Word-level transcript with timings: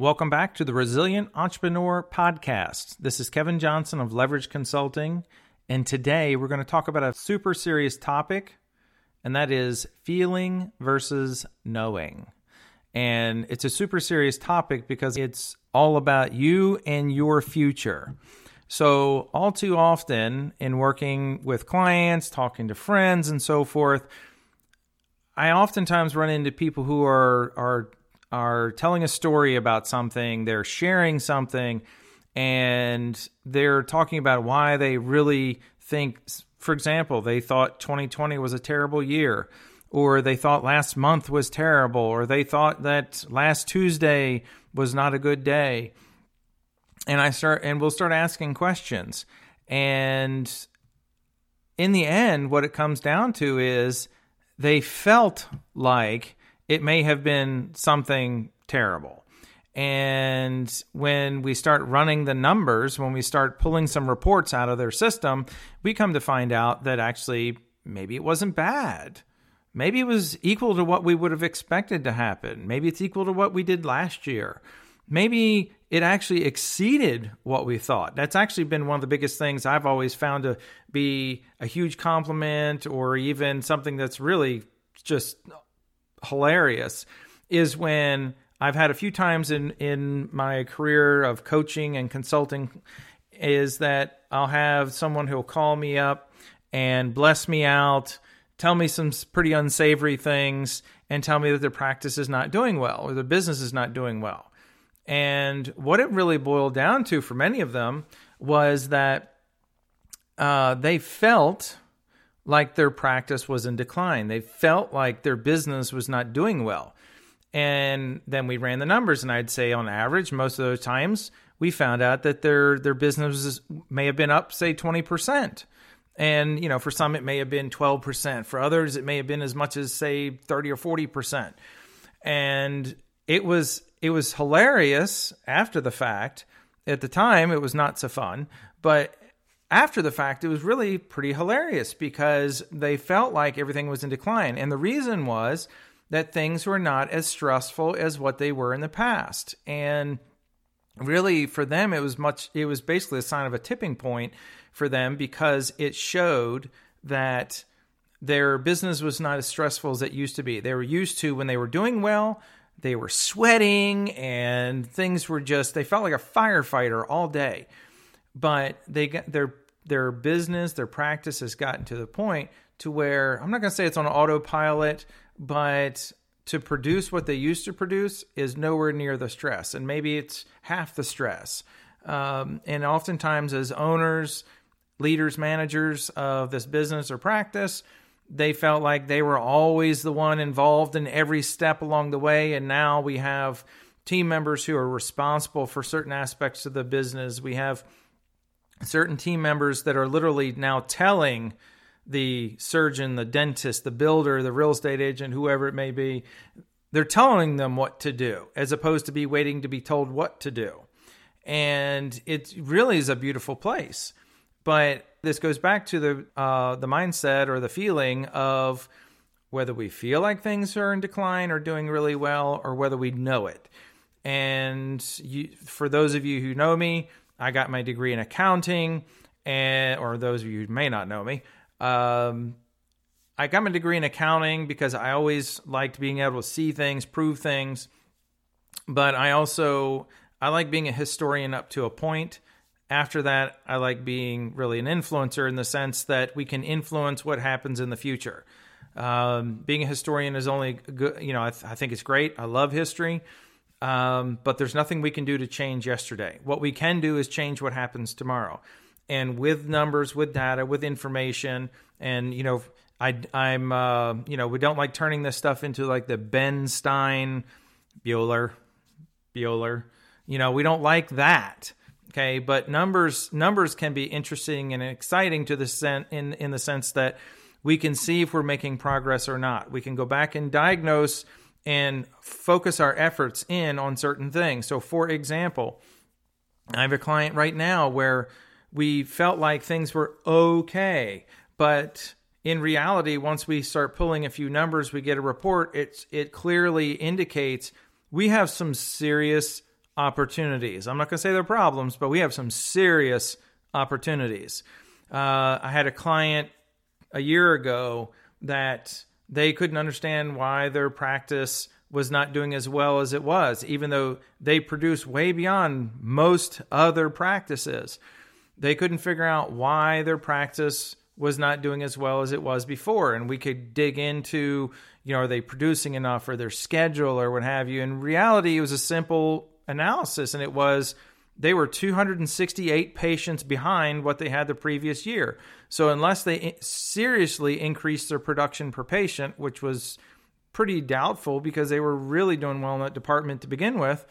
Welcome 0.00 0.30
back 0.30 0.54
to 0.54 0.64
the 0.64 0.72
Resilient 0.72 1.28
Entrepreneur 1.34 2.02
Podcast. 2.02 2.96
This 3.00 3.20
is 3.20 3.28
Kevin 3.28 3.58
Johnson 3.58 4.00
of 4.00 4.14
Leverage 4.14 4.48
Consulting, 4.48 5.26
and 5.68 5.86
today 5.86 6.36
we're 6.36 6.48
going 6.48 6.56
to 6.56 6.64
talk 6.64 6.88
about 6.88 7.02
a 7.02 7.12
super 7.12 7.52
serious 7.52 7.98
topic, 7.98 8.54
and 9.22 9.36
that 9.36 9.50
is 9.50 9.86
feeling 10.02 10.72
versus 10.80 11.44
knowing. 11.66 12.28
And 12.94 13.44
it's 13.50 13.66
a 13.66 13.68
super 13.68 14.00
serious 14.00 14.38
topic 14.38 14.88
because 14.88 15.18
it's 15.18 15.58
all 15.74 15.98
about 15.98 16.32
you 16.32 16.80
and 16.86 17.12
your 17.12 17.42
future. 17.42 18.16
So, 18.68 19.28
all 19.34 19.52
too 19.52 19.76
often 19.76 20.54
in 20.58 20.78
working 20.78 21.44
with 21.44 21.66
clients, 21.66 22.30
talking 22.30 22.68
to 22.68 22.74
friends, 22.74 23.28
and 23.28 23.42
so 23.42 23.64
forth, 23.64 24.08
I 25.36 25.50
oftentimes 25.50 26.16
run 26.16 26.30
into 26.30 26.52
people 26.52 26.84
who 26.84 27.04
are 27.04 27.52
are 27.54 27.90
are 28.32 28.70
telling 28.72 29.02
a 29.02 29.08
story 29.08 29.56
about 29.56 29.86
something, 29.86 30.44
they're 30.44 30.64
sharing 30.64 31.18
something, 31.18 31.82
and 32.36 33.28
they're 33.44 33.82
talking 33.82 34.18
about 34.18 34.44
why 34.44 34.76
they 34.76 34.98
really 34.98 35.60
think, 35.80 36.20
for 36.58 36.72
example, 36.72 37.22
they 37.22 37.40
thought 37.40 37.80
2020 37.80 38.38
was 38.38 38.52
a 38.52 38.58
terrible 38.58 39.02
year, 39.02 39.48
or 39.90 40.22
they 40.22 40.36
thought 40.36 40.62
last 40.62 40.96
month 40.96 41.28
was 41.28 41.50
terrible, 41.50 42.00
or 42.00 42.26
they 42.26 42.44
thought 42.44 42.84
that 42.84 43.24
last 43.28 43.66
Tuesday 43.66 44.44
was 44.72 44.94
not 44.94 45.14
a 45.14 45.18
good 45.18 45.42
day. 45.42 45.92
And 47.06 47.20
I 47.20 47.30
start, 47.30 47.62
and 47.64 47.80
we'll 47.80 47.90
start 47.90 48.12
asking 48.12 48.54
questions. 48.54 49.26
And 49.66 50.50
in 51.76 51.92
the 51.92 52.06
end, 52.06 52.50
what 52.50 52.64
it 52.64 52.72
comes 52.72 53.00
down 53.00 53.32
to 53.34 53.58
is 53.58 54.08
they 54.58 54.80
felt 54.80 55.48
like 55.74 56.36
it 56.70 56.84
may 56.84 57.02
have 57.02 57.24
been 57.24 57.72
something 57.74 58.48
terrible. 58.68 59.24
And 59.74 60.72
when 60.92 61.42
we 61.42 61.54
start 61.54 61.82
running 61.82 62.26
the 62.26 62.34
numbers, 62.34 62.96
when 62.96 63.12
we 63.12 63.22
start 63.22 63.58
pulling 63.58 63.88
some 63.88 64.08
reports 64.08 64.54
out 64.54 64.68
of 64.68 64.78
their 64.78 64.92
system, 64.92 65.46
we 65.82 65.94
come 65.94 66.12
to 66.12 66.20
find 66.20 66.52
out 66.52 66.84
that 66.84 67.00
actually 67.00 67.58
maybe 67.84 68.14
it 68.14 68.22
wasn't 68.22 68.54
bad. 68.54 69.22
Maybe 69.74 69.98
it 69.98 70.06
was 70.06 70.38
equal 70.42 70.76
to 70.76 70.84
what 70.84 71.02
we 71.02 71.16
would 71.16 71.32
have 71.32 71.42
expected 71.42 72.04
to 72.04 72.12
happen. 72.12 72.68
Maybe 72.68 72.86
it's 72.86 73.02
equal 73.02 73.24
to 73.24 73.32
what 73.32 73.52
we 73.52 73.64
did 73.64 73.84
last 73.84 74.28
year. 74.28 74.62
Maybe 75.08 75.72
it 75.90 76.04
actually 76.04 76.44
exceeded 76.44 77.32
what 77.42 77.66
we 77.66 77.78
thought. 77.78 78.14
That's 78.14 78.36
actually 78.36 78.64
been 78.64 78.86
one 78.86 78.94
of 78.94 79.00
the 79.00 79.08
biggest 79.08 79.40
things 79.40 79.66
I've 79.66 79.86
always 79.86 80.14
found 80.14 80.44
to 80.44 80.56
be 80.92 81.42
a 81.58 81.66
huge 81.66 81.96
compliment 81.96 82.86
or 82.86 83.16
even 83.16 83.60
something 83.60 83.96
that's 83.96 84.20
really 84.20 84.62
just 85.02 85.36
hilarious 86.24 87.06
is 87.48 87.76
when 87.76 88.34
I've 88.60 88.74
had 88.74 88.90
a 88.90 88.94
few 88.94 89.10
times 89.10 89.50
in 89.50 89.70
in 89.72 90.28
my 90.32 90.64
career 90.64 91.22
of 91.22 91.44
coaching 91.44 91.96
and 91.96 92.10
consulting 92.10 92.70
is 93.32 93.78
that 93.78 94.20
I'll 94.30 94.46
have 94.46 94.92
someone 94.92 95.26
who'll 95.26 95.42
call 95.42 95.74
me 95.76 95.98
up 95.98 96.30
and 96.72 97.14
bless 97.14 97.48
me 97.48 97.64
out, 97.64 98.18
tell 98.58 98.74
me 98.74 98.86
some 98.86 99.12
pretty 99.32 99.52
unsavory 99.52 100.16
things 100.16 100.82
and 101.08 101.24
tell 101.24 101.38
me 101.38 101.50
that 101.50 101.60
their 101.60 101.70
practice 101.70 102.18
is 102.18 102.28
not 102.28 102.50
doing 102.50 102.78
well 102.78 103.00
or 103.04 103.14
their 103.14 103.24
business 103.24 103.60
is 103.60 103.72
not 103.72 103.92
doing 103.92 104.20
well. 104.20 104.52
And 105.06 105.66
what 105.68 105.98
it 105.98 106.10
really 106.10 106.36
boiled 106.36 106.74
down 106.74 107.04
to 107.04 107.20
for 107.20 107.34
many 107.34 107.60
of 107.60 107.72
them 107.72 108.04
was 108.38 108.90
that 108.90 109.34
uh, 110.38 110.74
they 110.74 110.98
felt 110.98 111.78
like 112.44 112.74
their 112.74 112.90
practice 112.90 113.48
was 113.48 113.66
in 113.66 113.76
decline. 113.76 114.28
They 114.28 114.40
felt 114.40 114.92
like 114.92 115.22
their 115.22 115.36
business 115.36 115.92
was 115.92 116.08
not 116.08 116.32
doing 116.32 116.64
well. 116.64 116.94
And 117.52 118.20
then 118.26 118.46
we 118.46 118.56
ran 118.56 118.78
the 118.78 118.86
numbers, 118.86 119.22
and 119.22 119.32
I'd 119.32 119.50
say 119.50 119.72
on 119.72 119.88
average, 119.88 120.30
most 120.30 120.58
of 120.58 120.64
those 120.64 120.80
times, 120.80 121.32
we 121.58 121.70
found 121.70 122.00
out 122.00 122.22
that 122.22 122.42
their 122.42 122.78
their 122.78 122.94
business 122.94 123.60
may 123.90 124.06
have 124.06 124.16
been 124.16 124.30
up, 124.30 124.52
say, 124.52 124.72
twenty 124.72 125.02
percent. 125.02 125.66
And 126.16 126.62
you 126.62 126.68
know, 126.68 126.78
for 126.78 126.90
some, 126.90 127.16
it 127.16 127.24
may 127.24 127.38
have 127.38 127.50
been 127.50 127.70
twelve 127.70 128.02
percent. 128.02 128.46
For 128.46 128.60
others, 128.60 128.96
it 128.96 129.04
may 129.04 129.16
have 129.16 129.26
been 129.26 129.42
as 129.42 129.54
much 129.54 129.76
as 129.76 129.92
say 129.92 130.30
thirty 130.30 130.70
or 130.70 130.76
forty 130.76 131.06
percent. 131.06 131.56
And 132.22 132.94
it 133.26 133.44
was 133.44 133.82
it 134.00 134.10
was 134.10 134.32
hilarious 134.32 135.32
after 135.46 135.80
the 135.80 135.90
fact. 135.90 136.44
At 136.86 137.00
the 137.00 137.08
time, 137.08 137.52
it 137.52 137.60
was 137.60 137.74
not 137.74 137.98
so 137.98 138.08
fun, 138.08 138.48
but 138.80 139.14
after 139.70 140.02
the 140.02 140.10
fact, 140.10 140.42
it 140.42 140.48
was 140.48 140.62
really 140.62 140.98
pretty 140.98 141.32
hilarious 141.32 141.94
because 141.94 142.62
they 142.72 142.96
felt 142.96 143.32
like 143.32 143.56
everything 143.56 143.88
was 143.88 144.02
in 144.02 144.10
decline. 144.10 144.58
And 144.58 144.70
the 144.70 144.76
reason 144.76 145.26
was 145.26 145.68
that 146.10 146.32
things 146.32 146.66
were 146.66 146.78
not 146.78 147.10
as 147.10 147.26
stressful 147.26 147.94
as 147.96 148.18
what 148.18 148.38
they 148.38 148.50
were 148.50 148.74
in 148.74 148.80
the 148.80 148.88
past. 148.88 149.54
And 149.66 150.18
really, 150.96 151.46
for 151.46 151.64
them, 151.64 151.92
it 151.92 152.00
was 152.00 152.18
much, 152.18 152.50
it 152.52 152.66
was 152.66 152.80
basically 152.80 153.20
a 153.20 153.22
sign 153.22 153.46
of 153.46 153.54
a 153.54 153.60
tipping 153.60 153.94
point 153.94 154.32
for 154.72 154.88
them 154.88 155.16
because 155.16 155.72
it 155.78 155.94
showed 155.94 156.68
that 157.04 157.64
their 158.20 158.58
business 158.58 159.02
was 159.02 159.20
not 159.20 159.38
as 159.38 159.46
stressful 159.46 159.92
as 159.92 160.02
it 160.02 160.12
used 160.12 160.36
to 160.36 160.42
be. 160.42 160.58
They 160.58 160.74
were 160.74 160.82
used 160.82 161.20
to 161.20 161.34
when 161.34 161.46
they 161.46 161.56
were 161.56 161.68
doing 161.68 162.02
well, 162.02 162.42
they 162.78 162.96
were 162.96 163.08
sweating 163.08 164.10
and 164.12 164.86
things 164.86 165.28
were 165.28 165.40
just, 165.40 165.74
they 165.74 165.84
felt 165.84 166.02
like 166.02 166.12
a 166.12 166.16
firefighter 166.16 167.04
all 167.08 167.28
day 167.28 167.66
but 168.34 168.80
they 168.88 169.06
got 169.06 169.30
their 169.30 169.54
their 169.86 170.12
business, 170.12 170.74
their 170.74 170.86
practice 170.86 171.40
has 171.40 171.54
gotten 171.54 171.84
to 171.86 171.96
the 171.96 172.06
point 172.06 172.50
to 172.78 172.90
where 172.90 173.36
I'm 173.42 173.50
not 173.50 173.60
going 173.60 173.70
to 173.70 173.74
say 173.74 173.86
it's 173.86 173.96
on 173.96 174.06
autopilot, 174.06 175.04
but 175.38 176.12
to 176.46 176.60
produce 176.60 177.12
what 177.12 177.26
they 177.26 177.34
used 177.34 177.64
to 177.66 177.72
produce 177.72 178.24
is 178.34 178.56
nowhere 178.56 178.92
near 178.92 179.16
the 179.16 179.28
stress, 179.28 179.74
and 179.74 179.86
maybe 179.86 180.18
it's 180.18 180.44
half 180.62 180.94
the 180.94 181.04
stress. 181.04 181.62
Um, 182.04 182.60
and 182.66 182.84
oftentimes, 182.84 183.52
as 183.52 183.72
owners, 183.72 184.44
leaders, 184.98 185.36
managers 185.38 186.08
of 186.10 186.50
this 186.50 186.66
business 186.66 187.10
or 187.10 187.18
practice, 187.18 187.82
they 188.28 188.52
felt 188.52 188.82
like 188.82 189.06
they 189.06 189.22
were 189.22 189.38
always 189.38 190.02
the 190.02 190.12
one 190.12 190.40
involved 190.40 190.96
in 190.96 191.06
every 191.06 191.42
step 191.42 191.82
along 191.82 192.10
the 192.10 192.18
way, 192.18 192.54
and 192.54 192.66
now 192.66 193.00
we 193.00 193.18
have 193.18 193.64
team 194.04 194.28
members 194.28 194.64
who 194.64 194.76
are 194.76 194.88
responsible 194.88 195.66
for 195.66 195.82
certain 195.82 196.12
aspects 196.12 196.64
of 196.64 196.72
the 196.72 196.84
business. 196.84 197.40
We 197.40 197.56
have 197.56 197.84
certain 198.82 199.16
team 199.16 199.42
members 199.42 199.82
that 199.84 199.96
are 199.96 200.08
literally 200.08 200.52
now 200.52 200.80
telling 200.80 201.52
the 202.06 202.56
surgeon, 202.58 203.16
the 203.16 203.24
dentist, 203.24 203.84
the 203.84 203.90
builder, 203.90 204.42
the 204.42 204.52
real 204.52 204.70
estate 204.70 205.00
agent, 205.00 205.34
whoever 205.34 205.68
it 205.68 205.74
may 205.74 205.90
be, 205.90 206.24
they're 206.92 207.04
telling 207.04 207.56
them 207.56 207.76
what 207.76 208.00
to 208.00 208.12
do 208.12 208.48
as 208.56 208.72
opposed 208.72 209.06
to 209.06 209.12
be 209.12 209.26
waiting 209.26 209.62
to 209.62 209.68
be 209.68 209.80
told 209.80 210.10
what 210.10 210.40
to 210.40 210.50
do. 210.50 210.72
And 211.44 212.20
it 212.26 212.54
really 212.58 212.98
is 212.98 213.08
a 213.08 213.16
beautiful 213.16 213.56
place. 213.56 214.12
But 214.64 215.06
this 215.22 215.38
goes 215.38 215.58
back 215.58 215.86
to 215.86 216.00
the 216.00 216.26
uh, 216.36 216.76
the 216.76 216.86
mindset 216.86 217.48
or 217.48 217.60
the 217.60 217.68
feeling 217.68 218.26
of 218.26 218.88
whether 219.50 219.74
we 219.74 219.88
feel 219.88 220.20
like 220.20 220.42
things 220.42 220.76
are 220.76 220.92
in 220.92 221.00
decline 221.00 221.50
or 221.50 221.58
doing 221.58 221.88
really 221.88 222.14
well, 222.14 222.60
or 222.62 222.74
whether 222.74 222.96
we 222.96 223.10
know 223.10 223.46
it. 223.46 223.68
And 224.24 225.04
you, 225.24 225.48
for 225.64 225.88
those 225.88 226.14
of 226.14 226.24
you 226.24 226.40
who 226.40 226.54
know 226.54 226.76
me, 226.76 227.08
I 227.40 227.50
got 227.50 227.70
my 227.70 227.82
degree 227.82 228.12
in 228.12 228.18
accounting, 228.18 229.04
and 229.44 229.98
or 229.98 230.18
those 230.18 230.42
of 230.42 230.48
you 230.48 230.66
who 230.66 230.72
may 230.72 230.88
not 230.88 231.08
know 231.08 231.24
me, 231.24 231.42
um, 231.80 232.54
I 233.38 233.46
got 233.46 233.62
my 233.62 233.70
degree 233.70 233.96
in 233.96 234.04
accounting 234.04 234.66
because 234.66 234.94
I 234.94 235.12
always 235.12 235.60
liked 235.66 235.98
being 235.98 236.18
able 236.18 236.42
to 236.42 236.46
see 236.46 236.72
things, 236.72 237.06
prove 237.06 237.38
things. 237.38 237.88
But 238.86 239.14
I 239.14 239.30
also 239.30 240.08
I 240.42 240.48
like 240.48 240.70
being 240.70 240.88
a 240.88 240.92
historian 240.92 241.54
up 241.54 241.70
to 241.70 241.84
a 241.84 241.90
point. 241.90 242.40
After 242.90 243.22
that, 243.22 243.60
I 243.66 243.76
like 243.76 244.04
being 244.04 244.54
really 244.56 244.78
an 244.78 244.86
influencer 244.86 245.48
in 245.48 245.54
the 245.54 245.64
sense 245.64 246.04
that 246.04 246.34
we 246.34 246.44
can 246.44 246.64
influence 246.64 247.24
what 247.24 247.38
happens 247.38 247.78
in 247.78 247.88
the 247.88 247.96
future. 247.96 248.44
Um, 248.96 249.62
being 249.64 249.84
a 249.84 249.86
historian 249.86 250.34
is 250.34 250.48
only 250.48 250.72
good, 250.72 251.22
you 251.22 251.32
know, 251.32 251.42
I, 251.44 251.50
th- 251.50 251.64
I 251.64 251.76
think 251.76 251.92
it's 251.92 252.02
great. 252.02 252.34
I 252.36 252.44
love 252.46 252.72
history. 252.72 253.22
Um, 253.82 254.38
but 254.44 254.58
there's 254.58 254.74
nothing 254.74 255.00
we 255.00 255.10
can 255.10 255.24
do 255.24 255.38
to 255.38 255.46
change 255.46 255.86
yesterday. 255.86 256.38
What 256.44 256.60
we 256.60 256.72
can 256.72 257.00
do 257.00 257.16
is 257.16 257.28
change 257.28 257.62
what 257.62 257.72
happens 257.72 258.12
tomorrow. 258.12 258.60
And 259.08 259.38
with 259.38 259.66
numbers, 259.66 260.14
with 260.14 260.34
data, 260.34 260.66
with 260.66 260.84
information, 260.84 261.70
and 261.98 262.32
you 262.34 262.42
know, 262.42 262.62
I, 263.00 263.16
I'm, 263.32 263.72
uh, 263.72 264.14
you 264.26 264.36
know, 264.36 264.46
we 264.46 264.58
don't 264.58 264.76
like 264.76 264.92
turning 264.92 265.22
this 265.22 265.36
stuff 265.36 265.64
into 265.64 265.86
like 265.86 266.06
the 266.06 266.18
Ben 266.18 266.68
Stein, 266.68 267.44
Bueller, 268.04 268.50
Bueller. 269.34 269.84
You 270.26 270.38
know, 270.38 270.52
we 270.52 270.62
don't 270.62 270.82
like 270.82 271.08
that. 271.10 271.72
Okay, 272.10 272.40
but 272.40 272.68
numbers 272.68 273.32
numbers 273.32 273.76
can 273.76 273.94
be 273.94 274.04
interesting 274.04 274.74
and 274.74 274.82
exciting 274.82 275.44
to 275.46 275.56
the 275.56 275.66
sen- 275.66 276.06
in 276.10 276.34
in 276.34 276.50
the 276.50 276.58
sense 276.58 276.92
that 276.92 277.18
we 277.62 277.78
can 277.78 277.94
see 277.94 278.22
if 278.22 278.34
we're 278.34 278.42
making 278.42 278.78
progress 278.78 279.28
or 279.28 279.38
not. 279.38 279.70
We 279.70 279.80
can 279.80 279.94
go 279.94 280.04
back 280.04 280.34
and 280.34 280.50
diagnose 280.50 281.24
and 281.66 282.06
focus 282.20 282.80
our 282.80 282.94
efforts 282.96 283.44
in 283.48 283.78
on 283.78 283.96
certain 283.96 284.30
things. 284.30 284.66
So, 284.66 284.80
for 284.80 285.08
example, 285.08 285.80
I 286.72 286.82
have 286.82 286.92
a 286.92 286.98
client 286.98 287.34
right 287.34 287.54
now 287.54 287.88
where 287.88 288.28
we 288.72 289.02
felt 289.02 289.38
like 289.38 289.62
things 289.62 289.92
were 289.92 290.16
okay, 290.26 291.26
but 291.56 292.14
in 292.44 292.60
reality, 292.60 293.16
once 293.16 293.46
we 293.46 293.62
start 293.62 293.96
pulling 293.96 294.24
a 294.24 294.30
few 294.30 294.48
numbers, 294.48 294.92
we 294.92 295.00
get 295.00 295.18
a 295.18 295.20
report. 295.20 295.74
It's 295.74 296.06
it 296.10 296.32
clearly 296.32 296.92
indicates 296.92 297.72
we 298.10 298.28
have 298.28 298.48
some 298.48 298.74
serious 298.74 299.62
opportunities. 299.96 300.88
I'm 300.88 300.96
not 300.96 301.10
going 301.10 301.18
to 301.18 301.22
say 301.22 301.32
they're 301.32 301.44
problems, 301.44 301.96
but 301.96 302.08
we 302.08 302.20
have 302.20 302.32
some 302.32 302.50
serious 302.50 303.36
opportunities. 303.74 304.62
Uh, 305.12 305.58
I 305.62 305.70
had 305.70 305.86
a 305.86 305.92
client 305.92 306.48
a 307.12 307.20
year 307.20 307.52
ago 307.52 308.12
that 308.42 309.04
they 309.30 309.52
couldn't 309.52 309.76
understand 309.76 310.36
why 310.36 310.68
their 310.68 310.90
practice 310.90 311.68
was 311.90 312.10
not 312.10 312.32
doing 312.32 312.54
as 312.54 312.68
well 312.68 313.00
as 313.00 313.12
it 313.12 313.22
was, 313.22 313.64
even 313.64 313.90
though 313.90 314.18
they 314.40 314.60
produce 314.60 315.06
way 315.06 315.32
beyond 315.32 315.90
most 316.00 316.60
other 316.70 317.08
practices. 317.08 317.98
They 318.58 318.74
couldn't 318.74 318.98
figure 318.98 319.24
out 319.24 319.52
why 319.52 320.02
their 320.02 320.18
practice 320.18 320.96
was 321.16 321.38
not 321.38 321.62
doing 321.62 321.82
as 321.82 321.98
well 321.98 322.22
as 322.22 322.32
it 322.32 322.42
was 322.42 322.64
before. 322.64 323.14
And 323.14 323.28
we 323.28 323.38
could 323.38 323.74
dig 323.74 323.98
into, 323.98 324.70
you 325.04 325.12
know, 325.12 325.20
are 325.20 325.26
they 325.26 325.40
producing 325.40 325.94
enough 325.94 326.28
or 326.28 326.36
their 326.36 326.50
schedule 326.50 327.20
or 327.20 327.30
what 327.30 327.42
have 327.42 327.68
you. 327.68 327.82
In 327.82 328.00
reality, 328.00 328.56
it 328.56 328.60
was 328.60 328.72
a 328.72 328.78
simple 328.78 329.48
analysis, 329.66 330.34
and 330.34 330.42
it 330.42 330.52
was 330.52 330.94
they 331.40 331.54
were 331.54 331.66
268 331.66 332.94
patients 332.94 333.42
behind 333.42 334.04
what 334.04 334.18
they 334.18 334.28
had 334.28 334.46
the 334.46 334.54
previous 334.54 335.06
year. 335.06 335.38
So, 335.70 335.88
unless 335.88 336.22
they 336.22 336.56
seriously 336.60 337.60
increased 337.60 338.10
their 338.10 338.18
production 338.18 338.70
per 338.70 338.84
patient, 338.84 339.38
which 339.38 339.62
was 339.62 339.96
pretty 340.52 340.82
doubtful 340.82 341.40
because 341.40 341.70
they 341.70 341.80
were 341.80 341.96
really 341.96 342.36
doing 342.36 342.60
well 342.60 342.74
in 342.74 342.80
that 342.82 342.92
department 342.92 343.40
to 343.40 343.48
begin 343.48 343.78
with, 343.78 344.06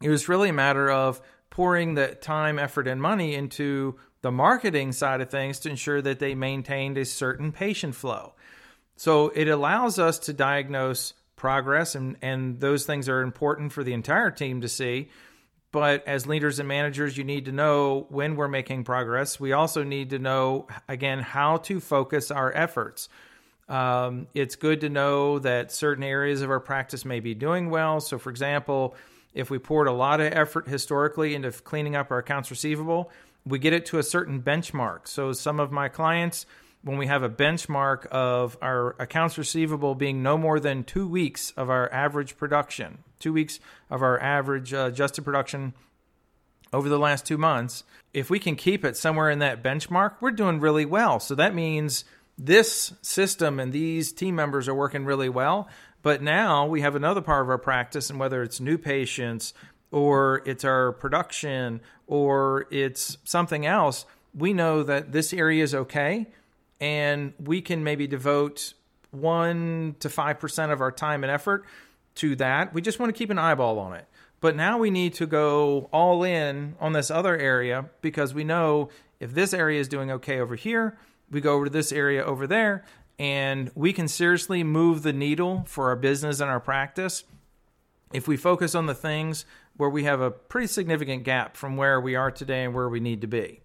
it 0.00 0.10
was 0.10 0.28
really 0.28 0.50
a 0.50 0.52
matter 0.52 0.88
of 0.88 1.20
pouring 1.50 1.94
the 1.94 2.14
time, 2.14 2.58
effort, 2.58 2.86
and 2.86 3.02
money 3.02 3.34
into 3.34 3.98
the 4.22 4.30
marketing 4.30 4.92
side 4.92 5.20
of 5.20 5.30
things 5.30 5.58
to 5.60 5.70
ensure 5.70 6.00
that 6.00 6.20
they 6.20 6.36
maintained 6.36 6.98
a 6.98 7.04
certain 7.04 7.50
patient 7.50 7.96
flow. 7.96 8.34
So, 8.94 9.30
it 9.30 9.48
allows 9.48 9.98
us 9.98 10.20
to 10.20 10.32
diagnose 10.32 11.14
progress, 11.34 11.96
and, 11.96 12.16
and 12.22 12.60
those 12.60 12.86
things 12.86 13.08
are 13.08 13.22
important 13.22 13.72
for 13.72 13.82
the 13.82 13.92
entire 13.92 14.30
team 14.30 14.60
to 14.60 14.68
see 14.68 15.08
but 15.70 16.06
as 16.06 16.26
leaders 16.26 16.58
and 16.58 16.68
managers, 16.68 17.16
you 17.16 17.24
need 17.24 17.44
to 17.44 17.52
know 17.52 18.06
when 18.08 18.36
we're 18.36 18.48
making 18.48 18.84
progress. 18.84 19.38
We 19.38 19.52
also 19.52 19.82
need 19.82 20.10
to 20.10 20.18
know, 20.18 20.66
again, 20.88 21.20
how 21.20 21.58
to 21.58 21.80
focus 21.80 22.30
our 22.30 22.52
efforts. 22.54 23.08
Um, 23.68 24.28
it's 24.32 24.56
good 24.56 24.80
to 24.80 24.88
know 24.88 25.38
that 25.40 25.70
certain 25.70 26.04
areas 26.04 26.40
of 26.40 26.50
our 26.50 26.60
practice 26.60 27.04
may 27.04 27.20
be 27.20 27.34
doing 27.34 27.68
well. 27.68 28.00
So, 28.00 28.18
for 28.18 28.30
example, 28.30 28.94
if 29.34 29.50
we 29.50 29.58
poured 29.58 29.88
a 29.88 29.92
lot 29.92 30.20
of 30.20 30.32
effort 30.32 30.66
historically 30.68 31.34
into 31.34 31.52
cleaning 31.52 31.94
up 31.94 32.10
our 32.10 32.18
accounts 32.18 32.50
receivable, 32.50 33.10
we 33.44 33.58
get 33.58 33.74
it 33.74 33.84
to 33.86 33.98
a 33.98 34.02
certain 34.02 34.40
benchmark. 34.40 35.06
So, 35.06 35.32
some 35.32 35.60
of 35.60 35.70
my 35.70 35.88
clients, 35.88 36.46
when 36.82 36.96
we 36.96 37.08
have 37.08 37.22
a 37.22 37.28
benchmark 37.28 38.06
of 38.06 38.56
our 38.62 38.96
accounts 38.98 39.36
receivable 39.36 39.94
being 39.94 40.22
no 40.22 40.38
more 40.38 40.58
than 40.60 40.82
two 40.82 41.06
weeks 41.06 41.52
of 41.58 41.68
our 41.68 41.92
average 41.92 42.38
production, 42.38 43.04
two 43.18 43.32
weeks 43.32 43.60
of 43.90 44.02
our 44.02 44.20
average 44.20 44.72
uh, 44.72 44.86
adjusted 44.86 45.22
production 45.22 45.74
over 46.72 46.88
the 46.88 46.98
last 46.98 47.26
two 47.26 47.38
months, 47.38 47.84
if 48.12 48.30
we 48.30 48.38
can 48.38 48.56
keep 48.56 48.84
it 48.84 48.96
somewhere 48.96 49.30
in 49.30 49.38
that 49.38 49.62
benchmark, 49.62 50.14
we're 50.20 50.30
doing 50.30 50.60
really 50.60 50.84
well. 50.84 51.20
So 51.20 51.34
that 51.34 51.54
means 51.54 52.04
this 52.36 52.92
system 53.02 53.58
and 53.58 53.72
these 53.72 54.12
team 54.12 54.34
members 54.34 54.68
are 54.68 54.74
working 54.74 55.04
really 55.04 55.28
well. 55.28 55.68
But 56.02 56.22
now 56.22 56.66
we 56.66 56.80
have 56.82 56.94
another 56.94 57.20
part 57.20 57.42
of 57.42 57.50
our 57.50 57.58
practice, 57.58 58.08
and 58.08 58.20
whether 58.20 58.42
it's 58.42 58.60
new 58.60 58.78
patients 58.78 59.52
or 59.90 60.42
it's 60.46 60.64
our 60.64 60.92
production 60.92 61.80
or 62.06 62.66
it's 62.70 63.18
something 63.24 63.66
else, 63.66 64.06
we 64.34 64.52
know 64.52 64.82
that 64.82 65.12
this 65.12 65.32
area 65.32 65.64
is 65.64 65.74
okay. 65.74 66.26
And 66.80 67.32
we 67.42 67.60
can 67.60 67.82
maybe 67.82 68.06
devote 68.06 68.74
one 69.10 69.96
to 70.00 70.08
5% 70.08 70.72
of 70.72 70.80
our 70.80 70.92
time 70.92 71.24
and 71.24 71.30
effort 71.32 71.64
to 72.18 72.36
that. 72.36 72.72
We 72.72 72.80
just 72.80 72.98
want 72.98 73.14
to 73.14 73.18
keep 73.18 73.30
an 73.30 73.38
eyeball 73.38 73.78
on 73.78 73.94
it. 73.94 74.06
But 74.40 74.54
now 74.54 74.78
we 74.78 74.90
need 74.90 75.14
to 75.14 75.26
go 75.26 75.88
all 75.92 76.22
in 76.22 76.76
on 76.78 76.92
this 76.92 77.10
other 77.10 77.36
area 77.36 77.86
because 78.00 78.34
we 78.34 78.44
know 78.44 78.88
if 79.18 79.34
this 79.34 79.52
area 79.52 79.80
is 79.80 79.88
doing 79.88 80.10
okay 80.12 80.38
over 80.38 80.54
here, 80.54 80.96
we 81.30 81.40
go 81.40 81.54
over 81.54 81.64
to 81.64 81.70
this 81.70 81.90
area 81.90 82.24
over 82.24 82.46
there, 82.46 82.84
and 83.18 83.70
we 83.74 83.92
can 83.92 84.06
seriously 84.06 84.62
move 84.62 85.02
the 85.02 85.12
needle 85.12 85.64
for 85.66 85.88
our 85.88 85.96
business 85.96 86.40
and 86.40 86.48
our 86.48 86.60
practice 86.60 87.24
if 88.12 88.28
we 88.28 88.36
focus 88.36 88.74
on 88.74 88.86
the 88.86 88.94
things 88.94 89.44
where 89.76 89.90
we 89.90 90.04
have 90.04 90.20
a 90.20 90.30
pretty 90.30 90.66
significant 90.66 91.24
gap 91.24 91.56
from 91.56 91.76
where 91.76 92.00
we 92.00 92.14
are 92.14 92.30
today 92.30 92.64
and 92.64 92.74
where 92.74 92.88
we 92.88 93.00
need 93.00 93.20
to 93.20 93.26
be. 93.26 93.60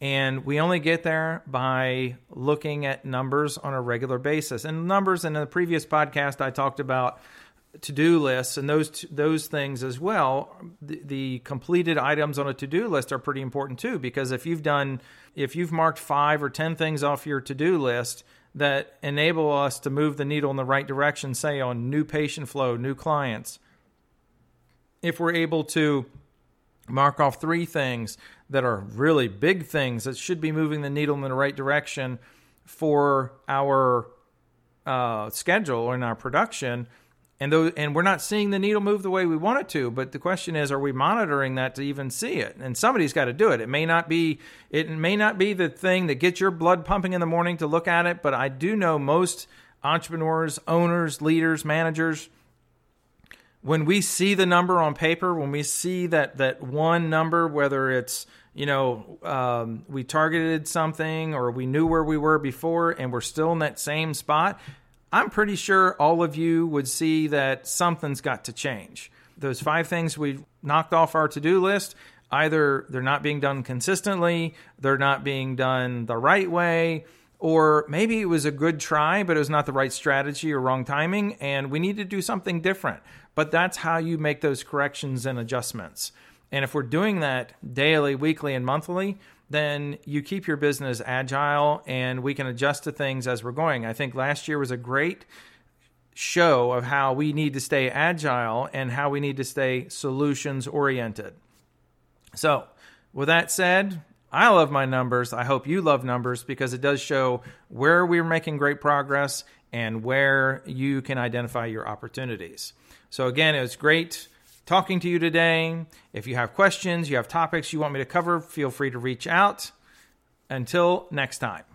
And 0.00 0.46
we 0.46 0.60
only 0.60 0.80
get 0.80 1.02
there 1.02 1.42
by 1.46 2.16
looking 2.30 2.86
at 2.86 3.04
numbers 3.04 3.58
on 3.58 3.74
a 3.74 3.80
regular 3.80 4.18
basis. 4.18 4.64
And 4.64 4.88
numbers 4.88 5.26
in 5.26 5.34
the 5.34 5.46
previous 5.46 5.84
podcast, 5.84 6.40
I 6.40 6.50
talked 6.50 6.80
about 6.80 7.20
to-do 7.80 8.18
lists 8.18 8.56
and 8.56 8.68
those 8.68 9.04
those 9.12 9.46
things 9.46 9.84
as 9.84 10.00
well 10.00 10.56
the, 10.82 11.00
the 11.04 11.38
completed 11.40 11.96
items 11.96 12.36
on 12.38 12.48
a 12.48 12.54
to-do 12.54 12.88
list 12.88 13.12
are 13.12 13.18
pretty 13.18 13.40
important 13.40 13.78
too 13.78 13.98
because 13.98 14.32
if 14.32 14.44
you've 14.44 14.62
done 14.62 15.00
if 15.36 15.54
you've 15.54 15.70
marked 15.70 15.98
5 15.98 16.42
or 16.42 16.50
10 16.50 16.74
things 16.74 17.04
off 17.04 17.26
your 17.26 17.40
to-do 17.40 17.78
list 17.78 18.24
that 18.56 18.98
enable 19.04 19.52
us 19.52 19.78
to 19.78 19.90
move 19.90 20.16
the 20.16 20.24
needle 20.24 20.50
in 20.50 20.56
the 20.56 20.64
right 20.64 20.86
direction 20.86 21.32
say 21.32 21.60
on 21.60 21.88
new 21.88 22.04
patient 22.04 22.48
flow 22.48 22.76
new 22.76 22.94
clients 22.94 23.60
if 25.00 25.20
we're 25.20 25.34
able 25.34 25.62
to 25.62 26.06
mark 26.88 27.20
off 27.20 27.40
3 27.40 27.64
things 27.66 28.18
that 28.50 28.64
are 28.64 28.78
really 28.78 29.28
big 29.28 29.66
things 29.66 30.04
that 30.04 30.16
should 30.16 30.40
be 30.40 30.50
moving 30.50 30.82
the 30.82 30.90
needle 30.90 31.14
in 31.14 31.20
the 31.20 31.32
right 31.32 31.54
direction 31.54 32.18
for 32.64 33.32
our 33.48 34.08
uh, 34.86 35.30
schedule 35.30 35.92
and 35.92 36.02
our 36.02 36.16
production 36.16 36.88
and 37.42 37.50
those, 37.50 37.72
and 37.74 37.94
we're 37.94 38.02
not 38.02 38.20
seeing 38.20 38.50
the 38.50 38.58
needle 38.58 38.82
move 38.82 39.02
the 39.02 39.10
way 39.10 39.24
we 39.24 39.36
want 39.36 39.60
it 39.60 39.68
to. 39.70 39.90
But 39.90 40.12
the 40.12 40.18
question 40.18 40.54
is, 40.54 40.70
are 40.70 40.78
we 40.78 40.92
monitoring 40.92 41.54
that 41.54 41.74
to 41.76 41.82
even 41.82 42.10
see 42.10 42.34
it? 42.34 42.56
And 42.60 42.76
somebody's 42.76 43.14
got 43.14 43.24
to 43.24 43.32
do 43.32 43.50
it. 43.50 43.62
It 43.62 43.68
may 43.68 43.86
not 43.86 44.10
be 44.10 44.38
it 44.68 44.90
may 44.90 45.16
not 45.16 45.38
be 45.38 45.54
the 45.54 45.70
thing 45.70 46.06
that 46.08 46.16
gets 46.16 46.38
your 46.38 46.50
blood 46.50 46.84
pumping 46.84 47.14
in 47.14 47.20
the 47.20 47.26
morning 47.26 47.56
to 47.56 47.66
look 47.66 47.88
at 47.88 48.04
it, 48.04 48.22
but 48.22 48.34
I 48.34 48.48
do 48.48 48.76
know 48.76 48.98
most 48.98 49.48
entrepreneurs, 49.82 50.58
owners, 50.68 51.22
leaders, 51.22 51.64
managers. 51.64 52.28
When 53.62 53.86
we 53.86 54.02
see 54.02 54.34
the 54.34 54.46
number 54.46 54.78
on 54.78 54.94
paper, 54.94 55.34
when 55.34 55.50
we 55.50 55.62
see 55.62 56.06
that 56.08 56.36
that 56.36 56.62
one 56.62 57.08
number, 57.08 57.48
whether 57.48 57.90
it's 57.90 58.26
you 58.52 58.66
know 58.66 59.18
um, 59.22 59.86
we 59.88 60.04
targeted 60.04 60.68
something 60.68 61.32
or 61.34 61.50
we 61.50 61.64
knew 61.64 61.86
where 61.86 62.04
we 62.04 62.18
were 62.18 62.38
before, 62.38 62.90
and 62.90 63.10
we're 63.10 63.22
still 63.22 63.50
in 63.52 63.60
that 63.60 63.78
same 63.78 64.12
spot, 64.12 64.60
I'm 65.12 65.30
pretty 65.30 65.56
sure 65.56 65.94
all 65.94 66.22
of 66.22 66.36
you 66.36 66.66
would 66.68 66.86
see 66.86 67.26
that 67.28 67.66
something's 67.66 68.20
got 68.20 68.44
to 68.44 68.52
change. 68.52 69.10
Those 69.36 69.60
five 69.60 69.88
things 69.88 70.16
we've 70.16 70.44
knocked 70.62 70.94
off 70.94 71.14
our 71.14 71.26
to 71.28 71.40
do 71.40 71.60
list, 71.60 71.96
either 72.30 72.86
they're 72.88 73.02
not 73.02 73.22
being 73.22 73.40
done 73.40 73.62
consistently, 73.62 74.54
they're 74.78 74.98
not 74.98 75.24
being 75.24 75.56
done 75.56 76.06
the 76.06 76.16
right 76.16 76.48
way, 76.48 77.06
or 77.40 77.86
maybe 77.88 78.20
it 78.20 78.26
was 78.26 78.44
a 78.44 78.50
good 78.52 78.78
try, 78.78 79.22
but 79.22 79.36
it 79.36 79.40
was 79.40 79.50
not 79.50 79.66
the 79.66 79.72
right 79.72 79.92
strategy 79.92 80.52
or 80.52 80.60
wrong 80.60 80.84
timing, 80.84 81.34
and 81.34 81.70
we 81.70 81.80
need 81.80 81.96
to 81.96 82.04
do 82.04 82.22
something 82.22 82.60
different. 82.60 83.00
But 83.34 83.50
that's 83.50 83.78
how 83.78 83.96
you 83.98 84.18
make 84.18 84.42
those 84.42 84.62
corrections 84.62 85.26
and 85.26 85.38
adjustments. 85.38 86.12
And 86.52 86.64
if 86.64 86.74
we're 86.74 86.82
doing 86.82 87.20
that 87.20 87.52
daily, 87.74 88.14
weekly, 88.14 88.54
and 88.54 88.66
monthly, 88.66 89.18
then 89.50 89.98
you 90.04 90.22
keep 90.22 90.46
your 90.46 90.56
business 90.56 91.02
agile 91.04 91.82
and 91.86 92.22
we 92.22 92.34
can 92.34 92.46
adjust 92.46 92.84
to 92.84 92.92
things 92.92 93.26
as 93.26 93.42
we're 93.42 93.52
going. 93.52 93.84
I 93.84 93.92
think 93.92 94.14
last 94.14 94.48
year 94.48 94.58
was 94.58 94.70
a 94.70 94.76
great 94.76 95.24
show 96.14 96.72
of 96.72 96.84
how 96.84 97.12
we 97.12 97.32
need 97.32 97.54
to 97.54 97.60
stay 97.60 97.88
agile 97.90 98.68
and 98.72 98.90
how 98.90 99.10
we 99.10 99.20
need 99.20 99.36
to 99.38 99.44
stay 99.44 99.88
solutions 99.88 100.66
oriented. 100.66 101.34
So, 102.34 102.64
with 103.12 103.26
that 103.26 103.50
said, 103.50 104.02
I 104.32 104.48
love 104.48 104.70
my 104.70 104.84
numbers. 104.84 105.32
I 105.32 105.42
hope 105.42 105.66
you 105.66 105.82
love 105.82 106.04
numbers 106.04 106.44
because 106.44 106.72
it 106.72 106.80
does 106.80 107.00
show 107.00 107.42
where 107.68 108.06
we're 108.06 108.22
making 108.22 108.58
great 108.58 108.80
progress 108.80 109.42
and 109.72 110.04
where 110.04 110.62
you 110.66 111.02
can 111.02 111.18
identify 111.18 111.66
your 111.66 111.88
opportunities. 111.88 112.72
So, 113.08 113.26
again, 113.26 113.56
it 113.56 113.60
was 113.60 113.74
great 113.74 114.28
talking 114.70 115.00
to 115.00 115.08
you 115.08 115.18
today. 115.18 115.84
If 116.12 116.28
you 116.28 116.36
have 116.36 116.54
questions, 116.54 117.10
you 117.10 117.16
have 117.16 117.26
topics 117.26 117.72
you 117.72 117.80
want 117.80 117.92
me 117.92 117.98
to 117.98 118.04
cover, 118.04 118.38
feel 118.38 118.70
free 118.70 118.88
to 118.92 119.00
reach 119.00 119.26
out. 119.26 119.72
Until 120.48 121.08
next 121.10 121.38
time. 121.38 121.64